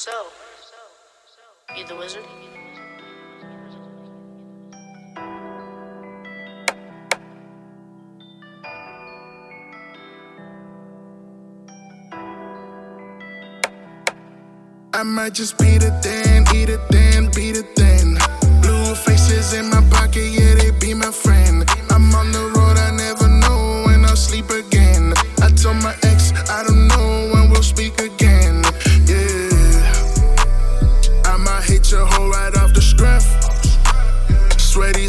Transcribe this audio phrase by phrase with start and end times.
[0.00, 0.10] So,
[1.76, 2.24] you the wizard?
[14.94, 17.89] I might just be the then, eat it then, be the then.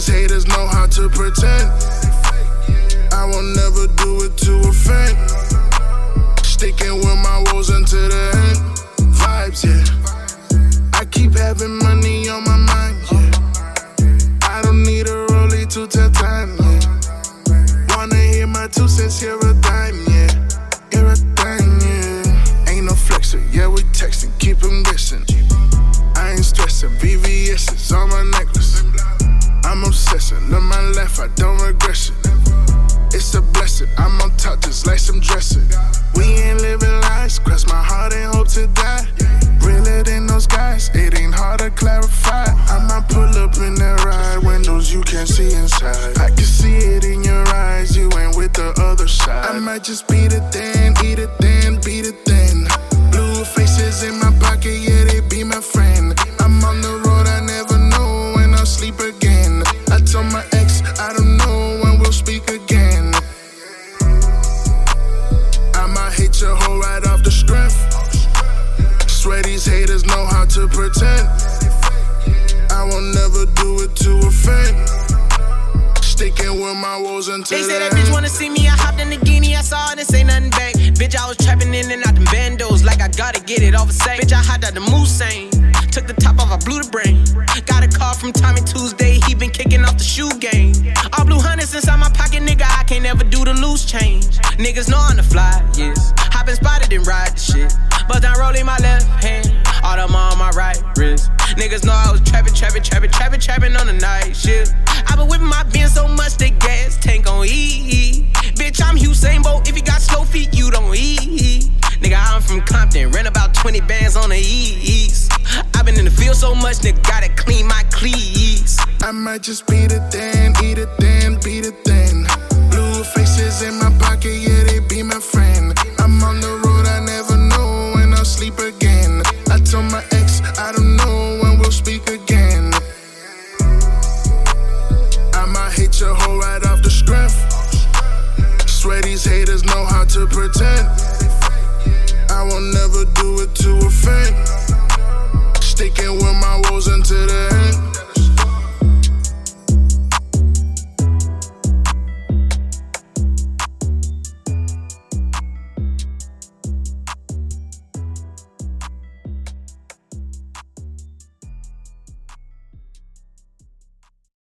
[0.01, 1.69] These haters know how to pretend.
[3.13, 5.15] I will never do it to offend.
[6.43, 8.57] Sticking with my woes until the end.
[9.13, 10.99] Vibes, yeah.
[10.99, 14.49] I keep having money on my mind, yeah.
[14.49, 17.95] I don't need a rollie to tell time, yeah.
[17.95, 20.31] Wanna hear my two cents, hear a dime, yeah.
[20.91, 22.71] Hear a dime, yeah.
[22.71, 25.25] Ain't no flexer, yeah, we texting, keep them guessing.
[26.15, 28.10] I ain't stressing, VVS is on
[33.81, 35.67] It's I'm on top just like some dressing.
[36.15, 39.05] We ain't living lies, cross my heart and hope to die.
[39.65, 42.45] Realer than those guys, it ain't hard to clarify.
[42.45, 46.17] I might pull up in that ride, windows you can't see inside.
[46.17, 49.55] I can see it in your eyes, you ain't with the other side.
[49.55, 50.40] I might just beat it
[70.61, 71.25] to pretend.
[72.69, 74.77] I will never do it to offend.
[76.03, 78.67] Sticking with my woes until They say that bitch wanna see me.
[78.67, 79.55] I hopped in the guinea.
[79.55, 80.75] I saw it and say nothing back.
[81.01, 83.89] Bitch, I was trapping in and out the bandos like I gotta get it off
[83.89, 84.19] a sack.
[84.19, 85.49] Bitch, I hopped out the Mulsanne.
[85.91, 87.25] Took the top off, I blew the brain.
[87.65, 89.19] Got a call from Tommy Tuesday.
[89.25, 90.75] He been kicking off the shoe game.
[91.17, 92.69] All blue hundreds inside my pocket, nigga.
[92.69, 94.37] I can't never do the loose change.
[94.61, 96.13] Niggas know I'm the fly, yes.
[96.17, 97.73] Hopping spotted and ride the shit.
[98.07, 99.07] But I'm rolling my left
[101.01, 101.31] wrist.
[101.57, 104.73] Niggas know I was trapping, trapping, trapping, trapping, trapping on the night shift.
[105.09, 108.29] I been whipping my bin so much the gas tank on E.
[108.59, 109.67] Bitch, I'm Usain Bolt.
[109.67, 111.69] If you got slow feet, you don't eat.
[112.01, 113.11] Nigga, I'm from Compton.
[113.11, 115.31] Rent about 20 bands on the east.
[115.75, 118.77] i been in the field so much, nigga, gotta clean my cleats.
[119.01, 121.60] I might just beat it then, eat it then, beat
[135.81, 137.37] hit your hoe right off the strength.
[138.69, 140.87] Swear these haters know how to pretend.
[142.29, 144.37] I will never do it to a fake.
[145.61, 147.60] Sticking with my woes until the end.